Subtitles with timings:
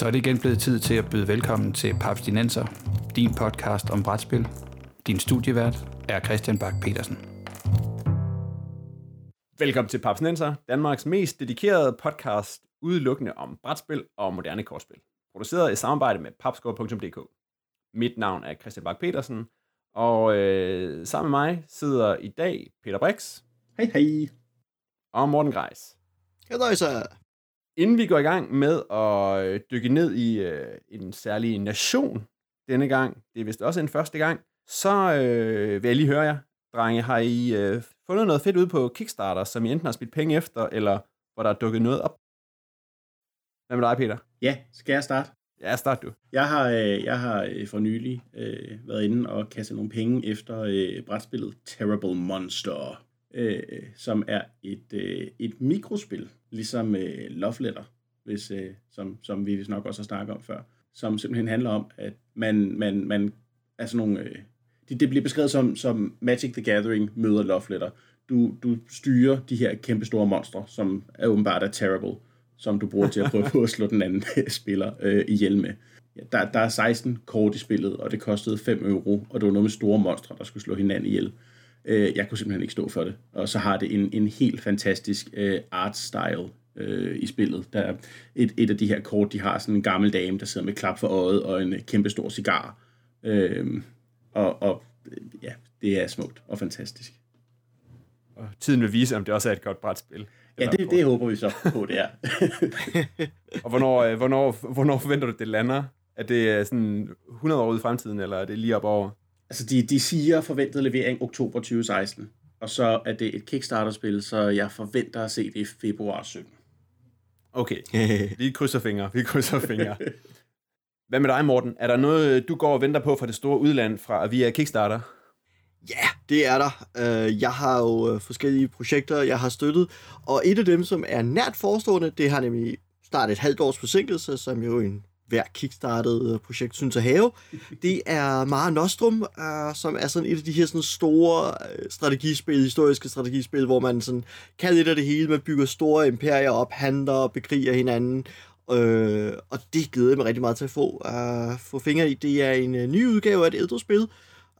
[0.00, 2.66] Så er det igen blevet tid til at byde velkommen til Papstinenser,
[3.16, 4.48] din podcast om brætspil.
[5.06, 5.76] Din studievært
[6.08, 7.16] er Christian Bak petersen
[9.58, 15.00] Velkommen til Papstinenser, Danmarks mest dedikerede podcast udelukkende om brætspil og moderne kortspil.
[15.32, 17.18] Produceret i samarbejde med papscore.dk.
[17.94, 19.46] Mit navn er Christian Bak petersen
[19.94, 23.42] og øh, sammen med mig sidder i dag Peter Brix.
[23.76, 24.28] Hej hej.
[25.12, 25.96] Og Morten Greis.
[26.48, 27.19] Hej så.
[27.76, 32.26] Inden vi går i gang med at øh, dykke ned i øh, en særlig nation
[32.68, 36.20] denne gang, det er vist også en første gang, så øh, vil jeg lige høre
[36.20, 36.38] jer,
[36.74, 40.14] drenge, har I øh, fundet noget fedt ud på Kickstarter, som I enten har spillet
[40.14, 40.98] penge efter, eller
[41.34, 42.16] hvor der er dukket noget op?
[43.66, 44.16] Hvad med dig, Peter?
[44.42, 45.30] Ja, skal jeg starte?
[45.60, 46.12] Ja, start du.
[46.32, 50.26] Jeg har, øh, jeg har øh, for nylig øh, været inde og kastet nogle penge
[50.26, 53.62] efter øh, brætspillet Terrible Monster, øh,
[53.96, 57.92] som er et, øh, et mikrospil, ligesom øh, Love Letter,
[58.24, 60.62] hvis, øh, som, som vi nok også har snakket om før,
[60.94, 63.32] som simpelthen handler om, at man, man, man
[63.78, 64.20] er sådan nogle...
[64.20, 64.38] Øh,
[64.88, 67.90] det, det bliver beskrevet som, som Magic the Gathering møder Love Letter.
[68.28, 72.14] Du, du styrer de her kæmpe store monstre, som er åbenbart er terrible,
[72.56, 75.56] som du bruger til at prøve på at slå den anden øh, spiller øh, ihjel
[75.56, 75.70] med.
[76.16, 79.46] Ja, der, der er 16 kort i spillet, og det kostede 5 euro, og det
[79.46, 81.32] var noget med store monstre, der skulle slå hinanden ihjel.
[81.84, 83.14] Øh, jeg kunne simpelthen ikke stå for det.
[83.32, 87.72] Og så har det en, en helt fantastisk øh, art style øh, i spillet.
[87.72, 87.94] Der er
[88.34, 90.74] et, et af de her kort, de har sådan en gammel dame, der sidder med
[90.74, 92.78] klap for øjet og en kæmpe stor cigar.
[93.22, 93.82] Øh,
[94.32, 94.82] og, og
[95.42, 97.12] ja, det er smukt og fantastisk.
[98.36, 100.26] Og tiden vil vise, om det også er et godt brætspil.
[100.58, 102.08] Ja, det, det håber vi så på, det er.
[103.64, 105.82] og hvornår, øh, hvornår, hvornår forventer du, det lander?
[106.16, 109.10] Er det sådan 100 år ude i fremtiden, eller er det lige op over?
[109.50, 112.30] Altså, de, de siger forventet levering oktober 2016.
[112.60, 116.52] Og så er det et Kickstarter-spil, så jeg forventer at se det i februar 17.
[117.52, 117.76] Okay,
[118.38, 119.96] vi krydser fingre, vi krydser fingre.
[121.08, 121.76] Hvad med dig, Morten?
[121.78, 125.00] Er der noget, du går og venter på fra det store udland fra via Kickstarter?
[125.90, 126.86] Ja, det er der.
[126.96, 129.90] Øh, jeg har jo øh, forskellige projekter, jeg har støttet,
[130.26, 133.78] og et af dem, som er nært forestående, det har nemlig snart et halvt års
[133.78, 137.30] forsinkelse, som jo en hver kickstartet øh, projekt synes at have.
[137.82, 141.90] Det er Mare Nostrum, øh, som er sådan et af de her sådan store øh,
[141.90, 144.24] strategispil, historiske strategispil, hvor man sådan
[144.58, 145.28] kan lidt af det hele.
[145.28, 148.26] Man bygger store imperier op, handler og bekriger hinanden.
[148.72, 152.14] øh, og det glæder jeg mig rigtig meget til at få, øh, få fingre i.
[152.14, 154.08] Det er en øh, ny udgave af et ældre spil,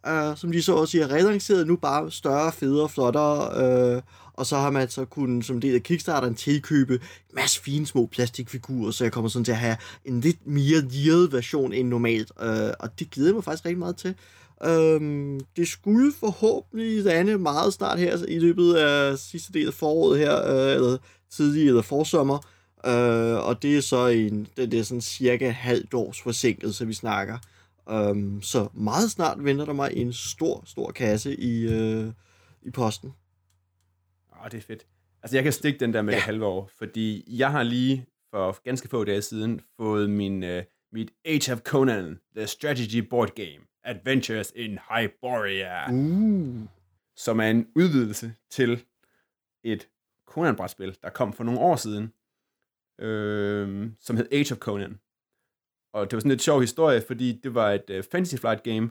[0.06, 3.94] øh, som de så også har relanceret nu bare større, federe, flottere.
[3.96, 7.86] øh, og så har man så kunnet som del af Kickstarteren tilkøbe en masse fine
[7.86, 11.88] små plastikfigurer, så jeg kommer sådan til at have en lidt mere lirret version end
[11.88, 14.14] normalt, øh, og det glæder jeg mig faktisk rigtig meget til.
[14.64, 20.18] Øhm, det skulle forhåbentlig lande meget snart her i løbet af sidste del af foråret
[20.18, 20.96] her, øh, eller
[21.30, 22.38] tidlig eller forsommer,
[22.86, 26.94] Øh, og det er så en, det, det er sådan cirka halvt års forsinkelse, vi
[26.94, 27.38] snakker.
[27.90, 32.06] Øhm, så meget snart venter der mig en stor, stor kasse i, øh,
[32.62, 33.12] i posten.
[34.44, 34.86] Åh, det er fedt.
[35.22, 36.16] Altså, jeg kan stikke den der med ja.
[36.16, 40.62] det halve år, fordi jeg har lige for ganske få dage siden fået min, uh,
[40.92, 46.68] mit Age of Conan, The Strategy Board Game, Adventures in Hyboria, uh.
[47.16, 48.84] som er en udvidelse til
[49.64, 49.88] et
[50.26, 52.12] Conan-brætspil, der kom for nogle år siden,
[53.00, 55.00] øh, som hed Age of Conan.
[55.92, 58.62] Og det var sådan en lidt sjov historie, fordi det var et uh, Fantasy Flight
[58.62, 58.90] game,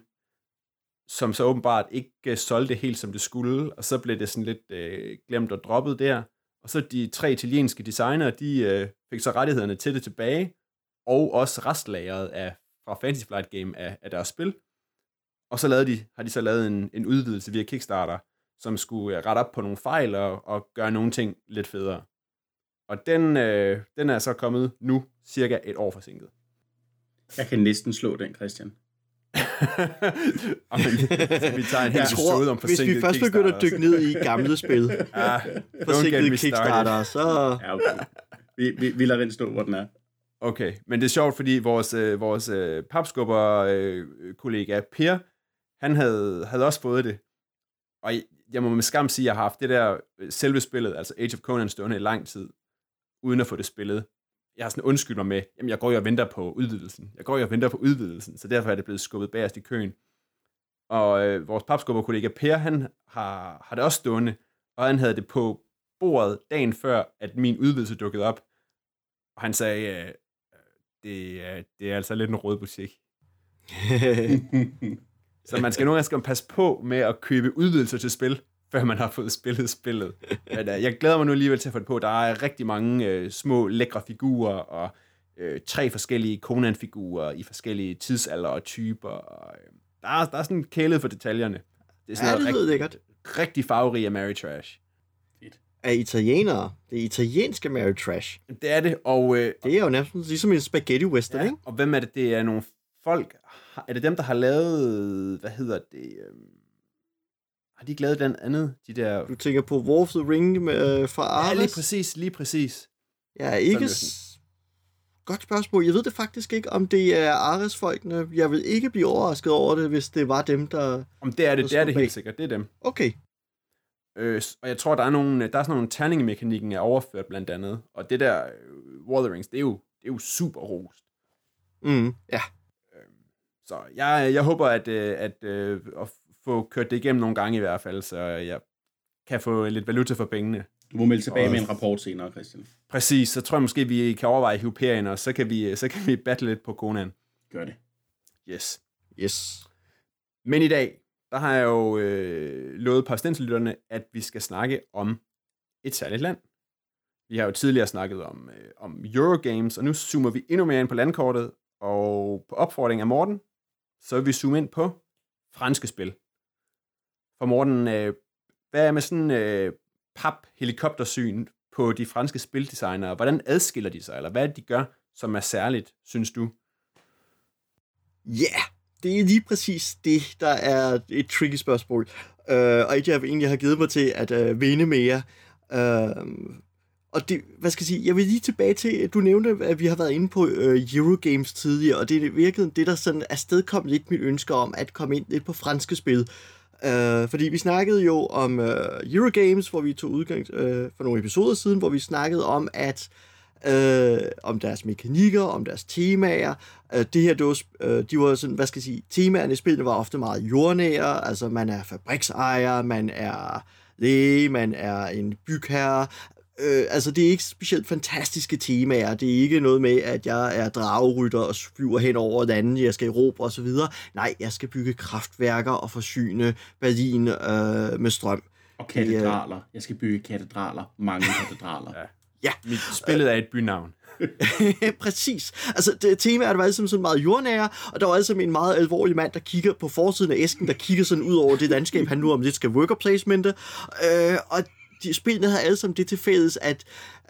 [1.09, 4.44] som så åbenbart ikke øh, solgte helt som det skulle, og så blev det sådan
[4.44, 6.24] lidt øh, glemt og droppet der.
[6.64, 10.53] Og så de tre italienske designer, de øh, fik så rettighederne til det tilbage,
[11.08, 12.56] og også restlageret af,
[12.86, 14.56] fra Fantasy Flight Game af, af deres spil.
[15.52, 18.18] Og så lavede de, har de så lavet en, en udvidelse via Kickstarter,
[18.59, 22.03] som skulle øh, rette op på nogle fejl og, og gøre nogle ting lidt federe.
[22.90, 26.30] Og den, øh, den er så kommet nu, cirka et år forsinket.
[27.38, 28.75] Jeg kan næsten slå den, Christian.
[31.58, 34.57] Vi tager en hel episode om Hvis vi først begynder at dykke ned i gamle
[34.57, 35.42] spil, ah,
[35.86, 37.57] forsinkede Kickstarter, så...
[37.62, 38.06] Ja, okay.
[38.57, 39.86] Vi, vi, vi lader den stå, hvor den er.
[40.42, 45.18] Okay, men det er sjovt, fordi vores, øh, vores øh, papskubber-kollega øh, Per,
[45.86, 47.19] han havde, havde også fået det.
[48.04, 48.13] Og
[48.51, 51.13] jeg må med skam sige, at jeg har haft det der øh, selve spillet, altså
[51.18, 52.50] Age of Conan, stående i lang tid,
[53.24, 54.06] uden at få det spillet
[54.59, 57.11] jeg har sådan undskyldt mig med, jamen jeg går jo og venter på udvidelsen.
[57.15, 59.59] Jeg går jo og venter på udvidelsen, så derfor er det blevet skubbet bagerst i
[59.59, 59.94] køen.
[60.89, 64.35] Og øh, vores papskubberkollega Per, han har, har det også stående,
[64.77, 65.61] og han havde det på
[66.00, 68.44] bordet dagen før, at min udvidelse dukkede op.
[69.35, 70.13] Og han sagde, øh,
[71.03, 73.00] det, er, det er altså lidt en rød butik.
[75.50, 78.41] så man skal nogle gange passe på med at købe udvidelser til spil,
[78.71, 80.13] før man har fået spillet spillet.
[80.56, 82.00] Men, uh, jeg glæder mig nu alligevel til at få det på.
[82.00, 84.89] Der er rigtig mange uh, små, lækre figurer, og
[85.38, 89.10] øh, tre forskellige Conan-figurer i forskellige tidsalder og typer.
[89.10, 89.71] Og, øh,
[90.01, 91.60] der, er, der er sådan kælet for detaljerne.
[92.07, 92.98] Det er sådan Ja, det noget lyder rigtig, lækkert.
[93.38, 94.80] rigtig farverig af Mary Trash.
[95.83, 96.71] Af italienere.
[96.89, 98.39] Det er italienske Mary Trash.
[98.62, 101.57] Det er det, og, øh, Det er jo nærmest ligesom en spaghetti western, ja, ikke?
[101.66, 102.16] og hvem er det?
[102.16, 102.63] Det er nogle
[103.04, 103.36] folk.
[103.88, 106.00] Er det dem, der har lavet, hvad hedder det?
[106.00, 106.36] Øh,
[107.80, 108.76] har de ikke lavet den andet?
[108.88, 109.28] De der...
[109.28, 111.58] Du tænker på War of the Ring med, øh, fra Ja, Ares?
[111.60, 112.90] lige præcis, lige præcis.
[113.36, 113.88] Jeg er ikke...
[113.90, 114.30] S-
[115.26, 115.86] Godt spørgsmål.
[115.86, 118.28] Jeg ved det faktisk ikke, om det er Ares-folkene.
[118.34, 121.04] Jeg vil ikke blive overrasket over det, hvis det var dem, der...
[121.22, 122.66] Om det er det, Der det er det helt sikkert, det er dem.
[122.81, 123.12] Okay.
[124.18, 127.50] Øh, og jeg tror, der er, nogle, der er sådan nogle terningemekanikken er overført blandt
[127.50, 127.81] andet.
[127.94, 130.62] Og det der øh, War of the Rings, det er jo, det er jo super
[130.62, 131.04] rost.
[131.84, 132.42] Mm, ja.
[133.66, 136.10] Så jeg, jeg håber, at, øh, at, øh, at
[136.50, 138.60] få kørt det igennem nogle gange i hvert fald, så jeg
[139.28, 140.66] kan få lidt valuta for pengene.
[140.92, 142.66] Du må melde tilbage Og- med en rapport senere, Christian.
[142.90, 146.01] Præcis, så tror jeg måske, vi kan overveje Hyperion, og så kan vi, så kan
[146.07, 147.13] vi battle lidt på Conan.
[147.51, 147.75] Gør det.
[148.50, 148.81] Yes.
[149.19, 149.68] Yes.
[150.46, 151.00] Men i dag,
[151.31, 155.19] der har jeg jo øh, lovet på lytterne, at vi skal snakke om
[155.84, 156.38] et særligt land.
[157.30, 160.80] Vi har jo tidligere snakket om, øh, om Eurogames, og nu zoomer vi endnu mere
[160.80, 163.40] ind på landkortet, og på opfordring af Morten,
[164.02, 164.90] så vil vi zoome ind på
[165.56, 166.13] franske spil.
[167.39, 168.13] For Morten, øh,
[168.71, 169.74] hvad er med sådan øh,
[170.15, 171.45] pap-helikoptersyn
[171.75, 173.15] på de franske spildesignere?
[173.15, 174.83] Hvordan adskiller de sig, eller hvad er det, de gør,
[175.15, 176.50] som er særligt, synes du?
[178.25, 178.62] Ja, yeah,
[179.03, 182.09] det er lige præcis det, der er et tricky spørgsmål.
[182.50, 185.21] Uh, og et, jeg egentlig har givet mig til at uh, vinde mere.
[185.74, 186.24] Uh,
[187.12, 189.85] og det, hvad skal jeg sige, jeg vil lige tilbage til, du nævnte, at vi
[189.85, 193.85] har været inde på uh, Eurogames tidligere, og det er virkelig det, der sådan afstedkom
[193.85, 196.30] lidt mit ønske om at komme ind lidt på franske spil.
[196.86, 198.66] Uh, fordi vi snakkede jo om uh,
[199.04, 200.60] Eurogames, hvor vi tog udgang uh,
[200.98, 203.10] for nogle episoder siden, hvor vi snakkede om, at
[203.66, 206.54] øh, om deres mekanikker, om deres temaer.
[206.94, 209.56] Øh, det her, det var, øh, de var sådan, hvad skal jeg sige, temaerne i
[209.56, 213.66] spillet var ofte meget jordnære, altså man er fabriksejer, man er
[213.98, 216.08] læge, man er en bygherre,
[216.59, 219.15] Øh, altså, det er ikke specielt fantastiske temaer.
[219.15, 222.94] Det er ikke noget med, at jeg er dragerytter og flyver hen over landet, jeg
[222.94, 223.67] skal erobre osv.
[224.13, 228.44] Nej, jeg skal bygge kraftværker og forsyne Berlin øh, med strøm.
[228.77, 229.59] Og katedraler.
[229.73, 230.83] Jeg skal bygge katedraler.
[230.97, 231.91] Mange katedraler.
[231.97, 232.06] Ja.
[232.44, 233.94] Ja, Mit spillet er et bynavn.
[235.01, 235.51] Præcis.
[235.67, 239.15] Altså, det, temaet var altid sådan meget jordnære, og der var altid en meget alvorlig
[239.15, 242.17] mand, der kigger på forsiden af æsken, der kigger sådan ud over det landskab, han
[242.17, 243.53] nu om lidt skal worker placemente.
[244.03, 244.63] Øh, og
[245.04, 246.84] de spillene havde alle sammen det til fælles, at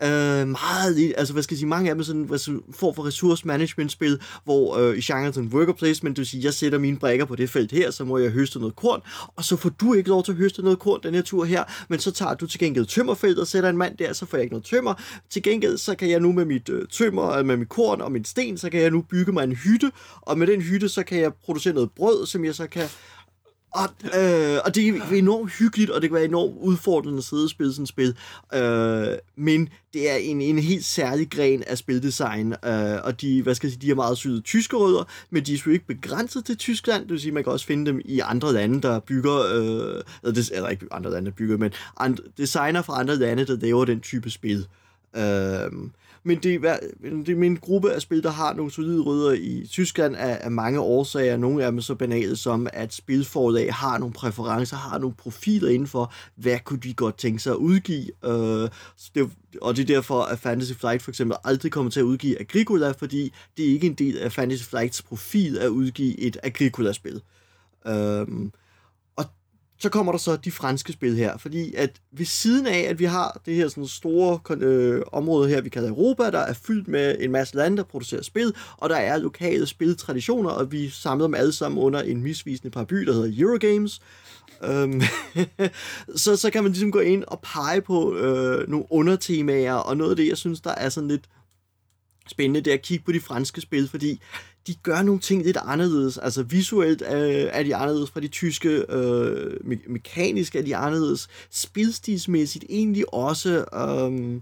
[0.04, 3.48] øh, meget, altså hvad skal jeg sige, mange af dem sådan en får for resource
[3.48, 7.26] management spil, hvor øh, i genren sådan worker placement, du siger, jeg sætter mine brækker
[7.26, 9.02] på det felt her, så må jeg høste noget korn,
[9.36, 11.64] og så får du ikke lov til at høste noget korn den her tur her,
[11.90, 14.44] men så tager du til gengæld tømmerfeltet og sætter en mand der, så får jeg
[14.44, 14.94] ikke noget tømmer.
[15.30, 18.12] Til gengæld, så kan jeg nu med mit øh, tømmer, øh, med mit korn og
[18.12, 19.92] min sten, så kan jeg nu bygge mig en hytte,
[20.22, 22.90] og med den hytte, så kan jeg producere noget brød, som jeg så kan
[23.72, 27.44] og, øh, og det er enormt hyggeligt, og det kan være enormt udfordrende at sidde
[27.44, 28.18] og spille sådan et spil.
[28.54, 33.56] Øh, men det er en, en helt særlig gren af spildesign, øh, og de, hvad
[33.56, 36.46] skal jeg sige, de er meget syde tyske rødder, men de er jo ikke begrænset
[36.46, 39.40] til Tyskland, det vil sige, man kan også finde dem i andre lande, der bygger,
[39.40, 43.46] øh, eller, det, eller ikke andre lande, der bygger, men andre, designer fra andre lande,
[43.46, 44.68] der laver den type spil.
[45.16, 45.72] Øh,
[46.24, 49.68] men det, er, det er min gruppe af spil, der har nogle solide rødder i
[49.70, 51.38] Tyskland af, af mange årsager.
[51.38, 56.14] Nogle af dem så banale som, at spilforlag har nogle præferencer, har nogle profiler indenfor,
[56.36, 58.06] hvad kunne de godt tænke sig at udgive.
[58.26, 59.30] Øh, så det,
[59.62, 62.92] og det er derfor, at Fantasy Flight for eksempel aldrig kommer til at udgive Agricola,
[62.92, 67.22] fordi det er ikke en del af Fantasy Flights profil at udgive et Agricola-spil.
[67.88, 68.28] Øh,
[69.82, 73.06] så kommer der så de franske spil her, fordi at ved siden af, at vi
[73.06, 77.16] har det her sådan store øh, område her, vi kalder Europa, der er fyldt med
[77.20, 81.36] en masse lande, der producerer spil, og der er lokale spiltraditioner, og vi samler dem
[81.36, 84.02] alle sammen under en misvisende paraply, der hedder Eurogames.
[84.64, 85.02] Øhm,
[86.24, 90.12] så, så kan man ligesom gå ind og pege på øh, nogle undertemaer, og noget
[90.12, 91.30] af det, jeg synes, der er sådan lidt
[92.28, 94.22] spændende, det er at kigge på de franske spil, fordi
[94.70, 96.18] de gør nogle ting lidt anderledes.
[96.18, 101.28] Altså visuelt øh, er de anderledes fra de tyske, øh, me- mekanisk er de anderledes,
[101.52, 104.42] spilstilsmæssigt egentlig også, øh,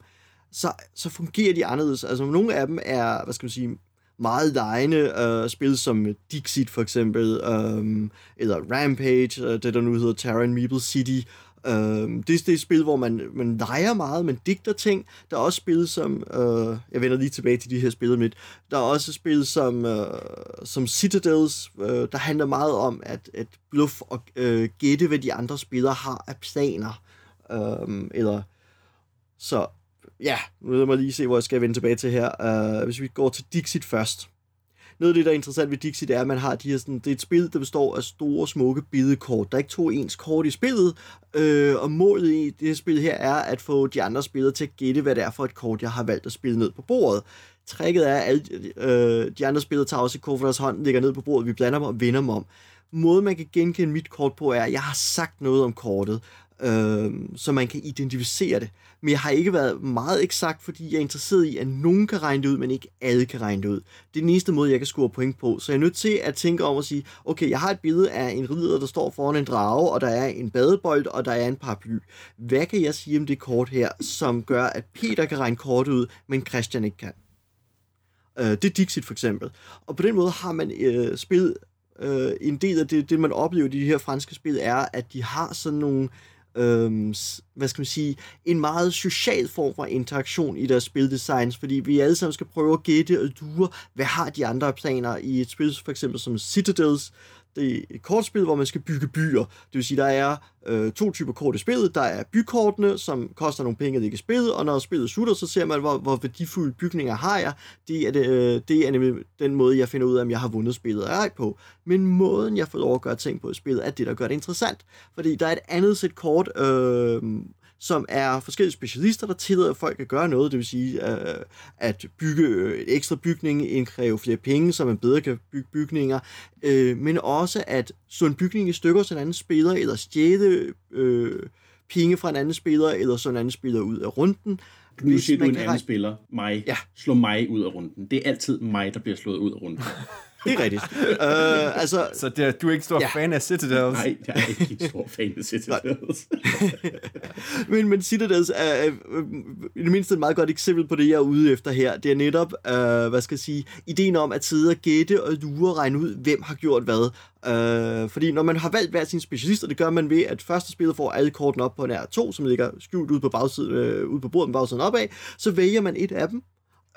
[0.51, 2.03] så, så fungerer de anderledes.
[2.03, 3.77] Altså nogle af dem er, hvad skal man sige,
[4.19, 9.93] meget lejende øh, spil som Dixit for eksempel, øh, eller Rampage, øh, det der nu
[9.93, 11.27] hedder Terran Meeple City,
[11.68, 15.06] Øh, det, det er et spil, hvor man, man leger meget, man digter ting.
[15.32, 18.36] Der er også spil som, øh, jeg vender lige tilbage til de her spil lidt,
[18.72, 20.22] der er også spil som, øh,
[20.64, 25.34] som Citadels, øh, der handler meget om at, at bluff og øh, gætte, hvad de
[25.34, 27.02] andre spillere har af planer.
[27.52, 28.42] Øh, eller
[29.38, 29.68] så
[30.20, 32.32] ja, nu lad mig lige se, hvor jeg skal vende tilbage til her.
[32.80, 34.30] Uh, hvis vi går til Dixit først.
[35.00, 37.00] Noget af det, der er interessant ved Dixit, er, at man har de her sådan,
[37.00, 39.51] det er et spil, der består af store, smukke billedkort.
[39.51, 40.98] Der er ikke to ens kort i spillet,
[41.34, 44.63] øh, og målet i det her spil her er at få de andre spillere til
[44.63, 46.82] at gætte, hvad det er for et kort, jeg har valgt at spille ned på
[46.82, 47.24] bordet.
[47.68, 48.44] Tricket er, at alle,
[48.77, 51.48] øh, de andre spillere tager også et kort fra deres hånd, ligger ned på bordet,
[51.48, 52.46] vi blander dem og vinder dem om.
[52.92, 56.22] Måden, man kan genkende mit kort på, er, at jeg har sagt noget om kortet,
[56.62, 58.70] øh, så man kan identificere det.
[59.02, 62.22] Men jeg har ikke været meget eksakt, fordi jeg er interesseret i, at nogen kan
[62.22, 63.80] regne det ud, men ikke alle kan regne det ud.
[64.14, 65.60] Det er den eneste måde, jeg kan score point på.
[65.60, 68.12] Så jeg er nødt til at tænke om at sige, okay, jeg har et billede
[68.12, 71.32] af en ridder, der står foran en drage, og der er en badebold, og der
[71.32, 71.98] er en paraply.
[72.38, 75.92] Hvad kan jeg sige om det kort her, som gør, at Peter kan regne kortet
[75.92, 77.14] ud, men Christian ikke kan?
[78.40, 79.50] Øh, det er Dixit for eksempel.
[79.86, 81.54] Og på den måde har man øh, spillet
[82.04, 85.14] uh, en del af det, det, man oplever i de her franske spil, er, at
[85.14, 86.10] de har sådan nogle
[86.58, 87.14] øhm,
[87.54, 92.00] hvad skal man sige, en meget social form for interaktion i deres spildesigns, fordi vi
[92.00, 95.50] alle sammen skal prøve at gætte og dure, hvad har de andre planer i et
[95.50, 97.12] spil, for eksempel som Citadels,
[97.58, 99.44] det er et kortspil, hvor man skal bygge byer.
[99.44, 100.36] Det vil sige, der er
[100.68, 101.96] øh, to typer kort i spillet.
[101.96, 105.48] Der er bykortene, som koster nogle penge, at ikke spillet, og når spillet slutter, så
[105.48, 107.54] ser man, hvor, hvor værdifulde bygninger har jeg.
[107.88, 110.40] Det er, det, øh, det er nemlig den måde, jeg finder ud af, om jeg
[110.40, 111.58] har vundet spillet eller ej på.
[111.86, 114.28] Men måden, jeg får lov at gøre ting på i spillet, er det, der gør
[114.28, 114.86] det interessant.
[115.16, 117.22] Fordi der er et andet sæt kort, øh,
[117.79, 121.36] som er forskellige specialister, der tillader folk at gøre noget, det vil sige øh,
[121.77, 126.19] at bygge et ekstra bygning, indkræve flere penge, så man bedre kan bygge bygninger,
[126.63, 130.74] øh, men også at slå en bygning i stykker til en anden spiller, eller stjæle
[130.91, 131.39] øh,
[131.93, 134.60] penge fra en anden spiller, eller så en anden spiller ud af runden.
[135.01, 136.77] Nu siger du en anden spiller, mig, ja.
[136.96, 138.07] slå mig ud af runden.
[138.12, 139.84] Det er altid mig, der bliver slået ud af runden.
[140.48, 140.84] Det er rigtigt.
[141.01, 143.08] uh, altså, så det er, du er ikke stor ja.
[143.08, 143.94] fan af Citadels?
[143.94, 146.27] Nej, jeg er ikke en stor fan af Citadels.
[147.72, 148.92] men, men Citadels er, er,
[149.75, 151.98] i det mindste et meget godt eksempel på det, jeg er ude efter her.
[151.98, 155.34] Det er netop, uh, hvad skal jeg sige, ideen om at sidde og gætte og
[155.34, 157.12] lure og regne ud, hvem har gjort hvad.
[157.48, 160.42] Uh, fordi når man har valgt hver sin specialist, og det gør man ved, at
[160.42, 164.04] første spiller får alle kortene op på en R2, som ligger skjult ud på, bagsiden,
[164.04, 166.44] uh, ud på bordet med bagsiden opad, så vælger man et af dem,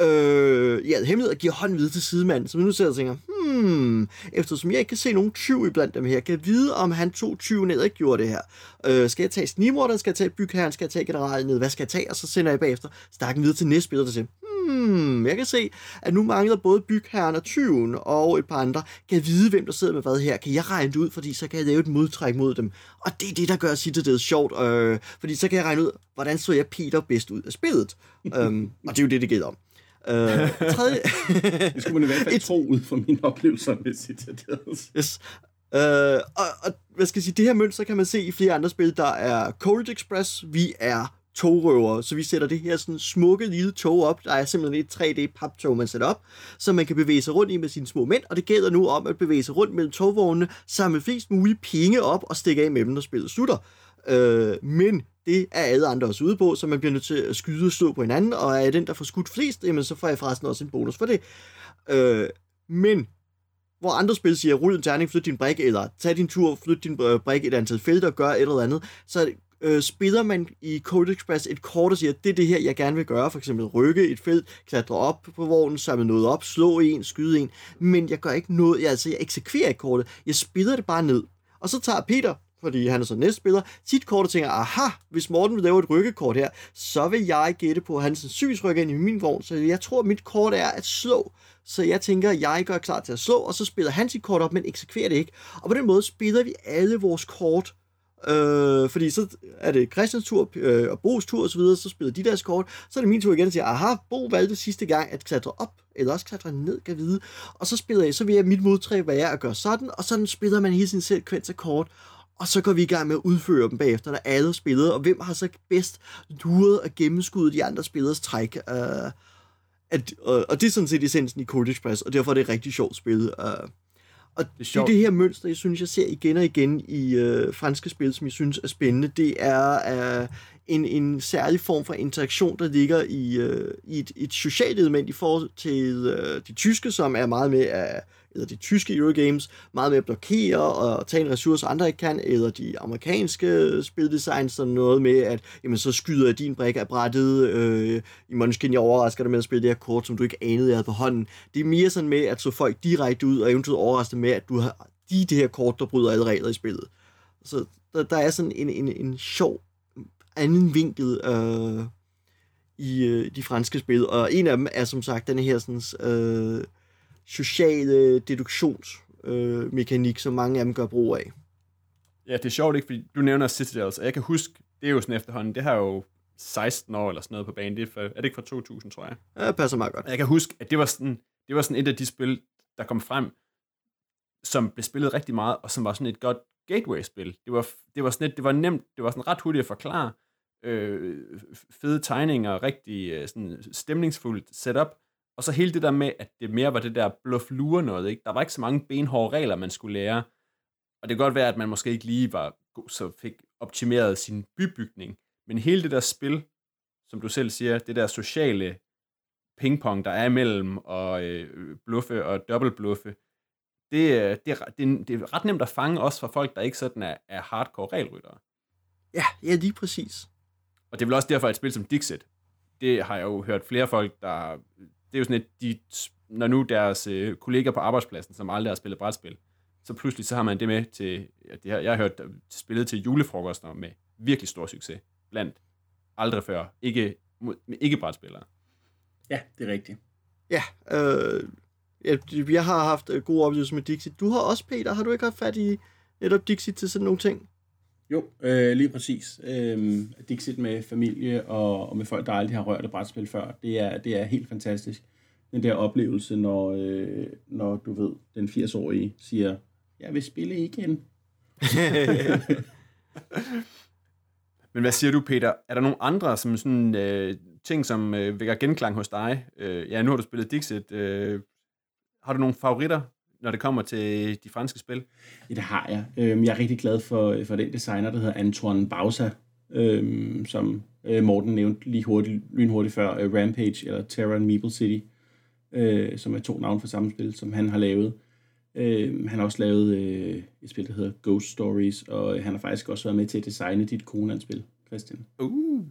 [0.00, 4.09] øh, ja, hemmelighed og giver hånden videre til sidemanden, som nu sidder og tænker, hmm,
[4.33, 6.90] eftersom jeg ikke kan se nogen 20 i blandt dem her, kan jeg vide, om
[6.90, 8.40] han tog 20 ned og ikke gjorde det her.
[8.87, 11.71] Øh, skal jeg tage snimorderen, skal jeg tage bygherren, skal jeg tage generalen ned, hvad
[11.71, 12.11] skal jeg tage?
[12.11, 14.26] Og så sender jeg bagefter stakken videre til næste spiller, der siger,
[14.66, 15.71] hmm, jeg kan se,
[16.02, 18.83] at nu mangler både bygherren og 20 og et par andre.
[19.09, 20.37] Kan jeg vide, hvem der sidder med hvad her?
[20.37, 22.73] Kan jeg regne det ud, fordi så kan jeg lave et modtræk mod dem.
[23.00, 25.90] Og det er det, der gør Citadel sjovt, øh, fordi så kan jeg regne ud,
[26.14, 27.97] hvordan så jeg Peter bedst ud af spillet.
[28.37, 29.57] øhm, og det er jo det, det gælder om.
[30.09, 30.14] Uh,
[30.75, 31.00] tredje...
[31.75, 32.42] det skulle man i hvert fald Et...
[32.42, 34.90] tro ud fra mine oplevelser med Citadels.
[34.97, 35.21] Yes.
[35.75, 35.80] Uh,
[36.37, 38.71] og, og hvad skal jeg sige, det her mønster kan man se i flere andre
[38.71, 38.97] spil.
[38.97, 43.73] Der er Cold Express, vi er togrøver, så vi sætter det her sådan smukke lille
[43.73, 44.25] tog op.
[44.25, 46.23] Der er simpelthen et 3D-paptog, man sætter op,
[46.59, 48.88] så man kan bevæge sig rundt i med sine små mænd, og det gælder nu
[48.88, 52.71] om at bevæge sig rundt mellem togvognene, samle flest mulige penge op og stikke af
[52.71, 53.57] med dem, når spillet slutter.
[54.11, 57.37] Uh, men det er alle andre også ude på, så man bliver nødt til at
[57.37, 60.08] skyde og slå på hinanden, og er den, der får skudt flest, jamen så får
[60.08, 61.20] jeg forresten også en bonus for det.
[61.90, 62.28] Øh,
[62.68, 63.08] men
[63.80, 66.84] hvor andre spil siger, rul en terning, flyt din brik, eller tag din tur, flyt
[66.84, 70.46] din øh, brik et antal felter, og gør et eller andet, så øh, spiller man
[70.62, 73.30] i Code Express et kort og siger, det er det her, jeg gerne vil gøre,
[73.30, 77.38] for eksempel rykke et felt, klatre op på vognen, samle noget op, slå en, skyde
[77.38, 80.87] en, men jeg gør ikke noget, jeg, altså jeg eksekverer ikke kortet, jeg spiller det
[80.87, 81.22] bare ned.
[81.60, 85.31] Og så tager Peter fordi han er så næstspiller, sit kort og tænker, aha, hvis
[85.31, 88.83] Morten vil lave et rykkekort her, så vil jeg gætte på, at han sandsynligvis rykker
[88.83, 91.33] ind i min vogn, så jeg tror, at mit kort er at slå.
[91.64, 94.23] Så jeg tænker, at jeg gør klar til at slå, og så spiller han sit
[94.23, 95.33] kort op, men eksekverer det ikke.
[95.62, 97.75] Og på den måde spiller vi alle vores kort
[98.29, 99.26] Øh, fordi så
[99.59, 102.67] er det Christians tur øh, og Bo's tur osv., så, så spiller de deres kort.
[102.90, 105.52] Så er det min tur igen at siger, aha, Bo valgte sidste gang at klatre
[105.59, 107.21] op, eller også klatre ned, kan vide.
[107.55, 110.26] Og så spiller jeg, så vil jeg mit modtræk være at gøre sådan, og sådan
[110.26, 111.88] spiller man hele sin sekvens af kort
[112.40, 114.92] og så går vi i gang med at udføre dem bagefter, når alle har spillet,
[114.92, 116.00] og hvem har så bedst
[116.44, 118.59] luret og gennemskuddet de andre spillers træk.
[118.70, 119.11] Uh,
[119.90, 122.40] at, uh, og det er sådan set essensen i Code Express, og derfor er det
[122.40, 123.32] et rigtig sjovt spil.
[123.38, 123.68] Uh,
[124.35, 124.87] og det er, sjovt.
[124.87, 128.14] det, det her mønster, jeg synes, jeg ser igen og igen i uh, franske spil,
[128.14, 130.28] som jeg synes er spændende, det er uh,
[130.66, 135.09] en, en særlig form for interaktion, der ligger i, uh, i et, et socialt element
[135.09, 139.50] i forhold til uh, de tyske, som er meget med at eller de tyske Eurogames,
[139.72, 144.52] meget med at blokere og tage en ressource, andre ikke kan, eller de amerikanske spildesigns,
[144.52, 148.72] sådan noget med, at jamen, så skyder jeg din brik af brættet, øh, i Munchkin,
[148.72, 150.84] jeg overrasker dig med at spille det her kort, som du ikke anede, jeg havde
[150.84, 151.26] på hånden.
[151.54, 154.49] Det er mere sådan med, at så folk direkte ud, og eventuelt overraske med, at
[154.49, 156.84] du har de, det her kort, der bryder alle regler i spillet.
[157.44, 159.60] Så der, der er sådan en, en, en sjov
[160.37, 161.84] anden vinkel øh,
[162.78, 166.10] i øh, de franske spil, og en af dem er som sagt den her sådan,
[166.10, 166.64] øh,
[167.30, 171.32] sociale deduktionsmekanik, øh, som mange af dem gør brug af.
[172.26, 174.90] Ja, det er sjovt ikke, fordi du nævner Citadels, og jeg kan huske, det er
[174.90, 176.04] jo sådan efterhånden, det har jo
[176.37, 177.76] 16 år eller sådan noget på banen.
[177.76, 179.16] Det er, for, er det ikke fra 2000, tror jeg?
[179.37, 180.06] Ja, det passer meget godt.
[180.06, 181.18] Jeg kan huske, at det var sådan,
[181.49, 182.40] det var sådan et af de spil,
[182.78, 183.30] der kom frem,
[184.44, 187.37] som blev spillet rigtig meget, og som var sådan et godt gateway-spil.
[187.44, 189.66] Det var, det var sådan et, det var nemt, det var sådan ret hurtigt at
[189.66, 190.12] forklare,
[190.64, 194.94] øh, fede tegninger, rigtig øh, sådan stemningsfuldt setup,
[195.40, 198.09] og så hele det der med, at det mere var det der bluff lure noget,
[198.11, 198.23] ikke?
[198.25, 200.23] Der var ikke så mange benhårde regler, man skulle lære,
[201.02, 204.18] og det kan godt være, at man måske ikke lige var god, så fik optimeret
[204.18, 206.44] sin bybygning, men hele det der spil,
[207.09, 208.78] som du selv siger, det der sociale
[209.59, 213.14] pingpong, der er imellem og øh, bluffe og dobbeltbluffe,
[213.92, 217.02] det, det, det, det er ret nemt at fange også for folk, der ikke sådan
[217.02, 218.38] er, er hardcore regelryttere.
[219.14, 220.28] Ja, ja, lige præcis.
[220.90, 222.26] Og det er vel også derfor, at et spil som Dixit,
[222.80, 224.59] det har jeg jo hørt flere folk, der...
[225.12, 225.79] Det er jo sådan, at de,
[226.29, 229.37] når nu deres øh, kolleger på arbejdspladsen, som aldrig har spillet brætspil,
[229.85, 231.29] så pludselig så har man det med til...
[231.49, 235.00] Ja, det har, jeg har hørt spillet til julefrokoster med virkelig stor succes
[235.31, 235.57] blandt
[236.17, 237.17] aldrig før, ikke,
[237.81, 238.43] ikke brætspillere.
[239.31, 239.99] Ja, det er rigtigt.
[240.50, 241.49] Ja, øh,
[242.55, 244.21] jeg har haft øh, gode oplevelser med Dixit.
[244.21, 245.79] Du har også, Peter, har du ikke haft fat i
[246.21, 247.50] netop Dixit til sådan nogle ting?
[248.11, 249.40] Jo, øh, lige præcis.
[249.45, 249.99] Øh,
[250.29, 253.81] Dixit med familie og, og med folk, der aldrig har rørt et brætspil før, det
[253.81, 255.02] er, det er helt fantastisk.
[255.52, 259.57] Den der oplevelse, når, øh, når du ved, den 80-årige siger,
[260.00, 260.90] jeg vil spille igen.
[264.75, 265.52] Men hvad siger du, Peter?
[265.69, 269.47] Er der nogle andre som sådan, øh, ting, som øh, vækker genklang hos dig?
[269.57, 270.93] Øh, ja, nu har du spillet Dixit.
[270.93, 271.40] Øh,
[272.23, 273.00] har du nogle favoritter,
[273.42, 275.02] når det kommer til de franske spil?
[275.50, 276.04] Ja, det har jeg.
[276.16, 279.30] Øh, jeg er rigtig glad for, for den designer, der hedder Antoine Bausa,
[279.70, 284.71] øh, som øh, Morten nævnte lige hurtigt, lynhurtigt før, øh, Rampage eller Terror and Meeple
[284.71, 285.06] City,
[285.73, 288.12] øh, som er to navne for samme spil, som han har lavet.
[288.75, 292.60] Øh, han har også lavet øh, et spil, der hedder Ghost Stories, og han har
[292.60, 295.26] faktisk også været med til at designe dit Conan-spil, Christian.
[295.38, 295.84] Uh.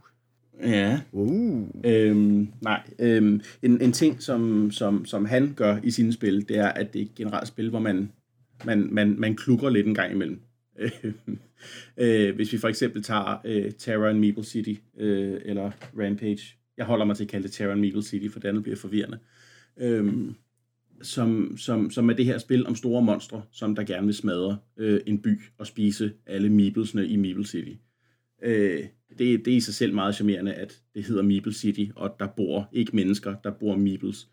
[0.63, 1.01] Ja.
[1.11, 1.67] Uh.
[1.85, 6.57] Øhm, nej, øhm, en, en ting, som, som, som han gør i sine spil, det
[6.57, 8.11] er, at det er et generelt spil, hvor man,
[8.65, 10.41] man, man, man klukker lidt en gang imellem.
[11.97, 16.55] øh, hvis vi for eksempel tager øh, Terror and Meeple City, øh, eller Rampage.
[16.77, 18.77] Jeg holder mig til at kalde det Terror and Meeple City, for det andet bliver
[18.77, 19.17] forvirrende.
[19.77, 20.35] Øhm,
[21.01, 24.57] som, som, som er det her spil om store monstre, som der gerne vil smadre
[24.77, 27.73] øh, en by og spise alle meeplesne i Meeple City.
[28.41, 28.83] Øh,
[29.17, 32.27] det, det er i sig selv meget charmerende, at det hedder Meeple City, og der
[32.27, 34.27] bor ikke mennesker, der bor Meeples.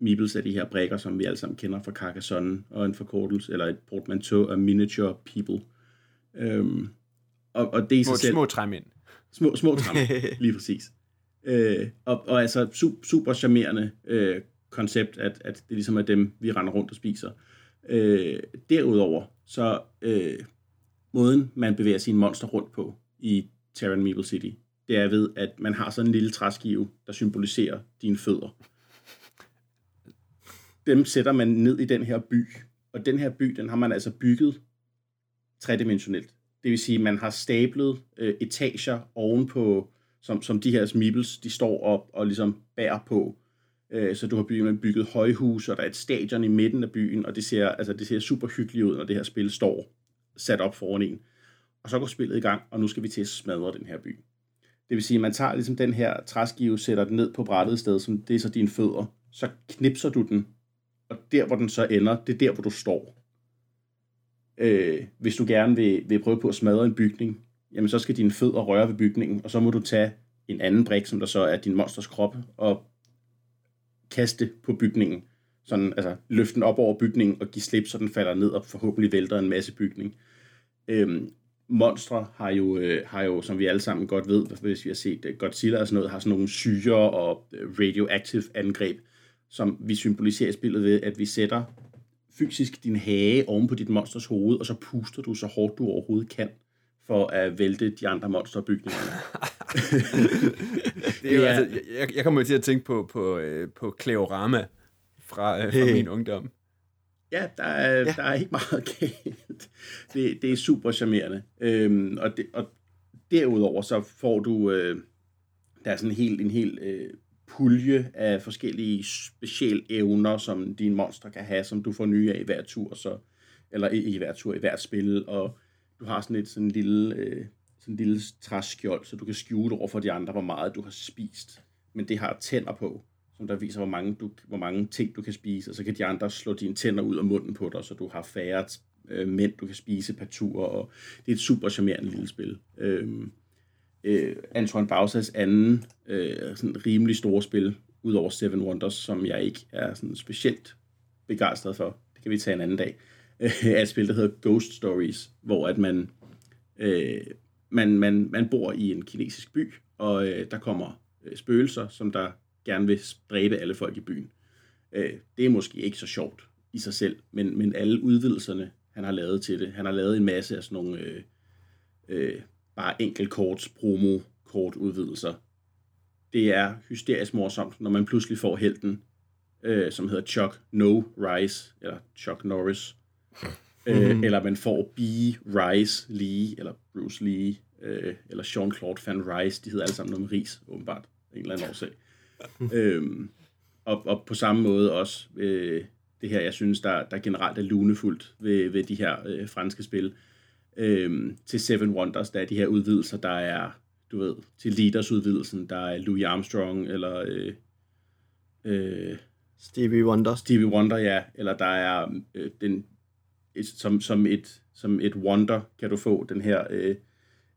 [0.00, 3.52] Meeples er de her brækker, som vi alle sammen kender fra Carcassonne, og en forkortelse,
[3.52, 5.60] eller et portmanteau af miniature people.
[6.34, 6.88] Øhm,
[7.52, 8.32] og, og det er sig små, selv...
[8.32, 8.84] Små træmænd.
[9.32, 10.92] Små, små træmænd, lige præcis.
[11.44, 16.32] Øh, og, og altså super, super charmerende øh, koncept, at, at det ligesom er dem,
[16.40, 17.30] vi render rundt og spiser.
[17.88, 20.38] Øh, derudover, så øh,
[21.12, 24.50] måden, man bevæger sine monster rundt på i Terran Meeple City,
[24.88, 28.56] det er ved, at man har sådan en lille træskive, der symboliserer dine fødder.
[30.86, 32.46] Dem sætter man ned i den her by,
[32.92, 34.60] og den her by, den har man altså bygget
[35.60, 36.34] tredimensionelt.
[36.62, 41.38] Det vil sige, at man har stablet øh, etager ovenpå, som, som de her meeples,
[41.38, 43.38] de står op og ligesom bærer på.
[43.90, 46.92] Øh, så du har bygget, bygget højhus, og der er et stadion i midten af
[46.92, 49.92] byen, og det ser, altså, det ser super hyggeligt ud, når det her spil står
[50.36, 51.20] sat op foran en.
[51.82, 53.98] Og så går spillet i gang, og nu skal vi til at smadre den her
[53.98, 54.18] by.
[54.88, 57.78] Det vil sige, at man tager ligesom den her træskive, sætter den ned på brættet
[57.78, 60.46] sted, som det er så dine fødder, så knipser du den,
[61.08, 63.22] og der hvor den så ender, det er der hvor du står.
[64.58, 67.40] Øh, hvis du gerne vil, vil prøve på at smadre en bygning,
[67.72, 70.12] jamen så skal dine fødder røre ved bygningen, og så må du tage
[70.48, 72.82] en anden brik, som der så er din monsters krop, og
[74.10, 75.24] kaste på bygningen.
[75.64, 78.64] Sådan, altså løfte den op over bygningen og give slip, så den falder ned og
[78.64, 80.16] forhåbentlig vælter en masse bygning.
[80.88, 81.32] Øhm,
[81.72, 84.94] monstre har jo, øh, har jo, som vi alle sammen godt ved, hvis vi har
[84.94, 88.98] set uh, Godzilla og sådan noget, har sådan nogle syre og uh, radioactive angreb,
[89.50, 91.62] som vi symboliserer i spillet ved, at vi sætter
[92.38, 95.86] fysisk din hage oven på dit monsters hoved, og så puster du så hårdt du
[95.86, 96.48] overhovedet kan,
[97.06, 98.92] for at vælte de andre monsterbygninger.
[101.22, 104.64] det er jo, altså, jeg, jeg kommer til at tænke på, på, øh, på Kleorama
[105.20, 106.50] fra, øh, fra min ungdom.
[107.32, 108.04] Ja, der er, ja.
[108.04, 109.70] der er ikke meget galt.
[110.14, 111.42] Det, det er super charmerende.
[111.60, 112.68] Øhm, og, det, og
[113.30, 115.00] derudover så får du, øh,
[115.84, 117.10] der er sådan en helt, en helt øh,
[117.46, 122.40] pulje af forskellige specielle evner, som dine monster kan have, som du får nye af
[122.40, 123.18] i hver tur, så,
[123.70, 125.58] eller i, i hver tur, i hvert spil, og
[126.00, 127.46] du har sådan et sådan en lille, øh,
[127.80, 130.82] sådan en lille træskjold, så du kan skjule over for de andre, hvor meget du
[130.82, 133.04] har spist men det har tænder på,
[133.36, 135.94] som der viser, hvor mange, du, hvor mange ting du kan spise, og så kan
[135.94, 138.64] de andre slå dine tænder ud af munden på dig, så du har færre
[139.08, 140.90] øh, mænd, du kan spise per tur, og
[141.26, 142.58] det er et super charmerende lille spil.
[142.78, 143.08] Øh,
[144.04, 149.66] øh, Antoine Bausas anden øh, sådan rimelig store spil, udover Seven Wonders, som jeg ikke
[149.72, 150.76] er sådan specielt
[151.26, 152.96] begejstret for, det kan vi tage en anden dag,
[153.40, 156.10] øh, er et spil, der hedder Ghost Stories, hvor at man,
[156.78, 157.20] øh,
[157.70, 162.12] man, man, man bor i en kinesisk by, og øh, der kommer øh, spøgelser, som
[162.12, 162.30] der
[162.64, 164.30] gerne vil dræbe alle folk i byen.
[164.92, 169.04] Øh, det er måske ikke så sjovt i sig selv, men, men alle udvidelserne, han
[169.04, 171.22] har lavet til det, han har lavet en masse af sådan nogle øh,
[172.08, 172.40] øh,
[172.76, 175.34] bare enkelt korts promo kort udvidelser.
[176.32, 179.02] Det er hysterisk morsomt, når man pludselig får helten,
[179.62, 182.96] øh, som hedder Chuck No Rice, eller Chuck Norris,
[183.86, 184.24] øh, mm.
[184.24, 184.98] eller man får B.
[185.56, 190.20] Rice Lee, eller Bruce Lee, øh, eller Jean-Claude Van Rice, de hedder alle sammen noget
[190.20, 191.90] med ris, åbenbart, en eller anden årsag.
[192.78, 193.30] øhm,
[193.84, 195.84] og, og på samme måde også øh,
[196.20, 199.82] det her, jeg synes, der, der generelt er lunefuldt ved, ved de her øh, franske
[199.82, 200.14] spil.
[200.76, 203.70] Øhm, til Seven Wonders, der er de her udvidelser, der er,
[204.12, 207.52] du ved, til Leaders-udvidelsen, der er Louis Armstrong, eller øh,
[208.64, 209.16] øh,
[209.58, 210.34] Stevie Wonder.
[210.34, 212.84] Stevie Wonder, ja, eller der er øh, den,
[213.54, 216.96] et, som, som, et, som et wonder, kan du få den her, øh,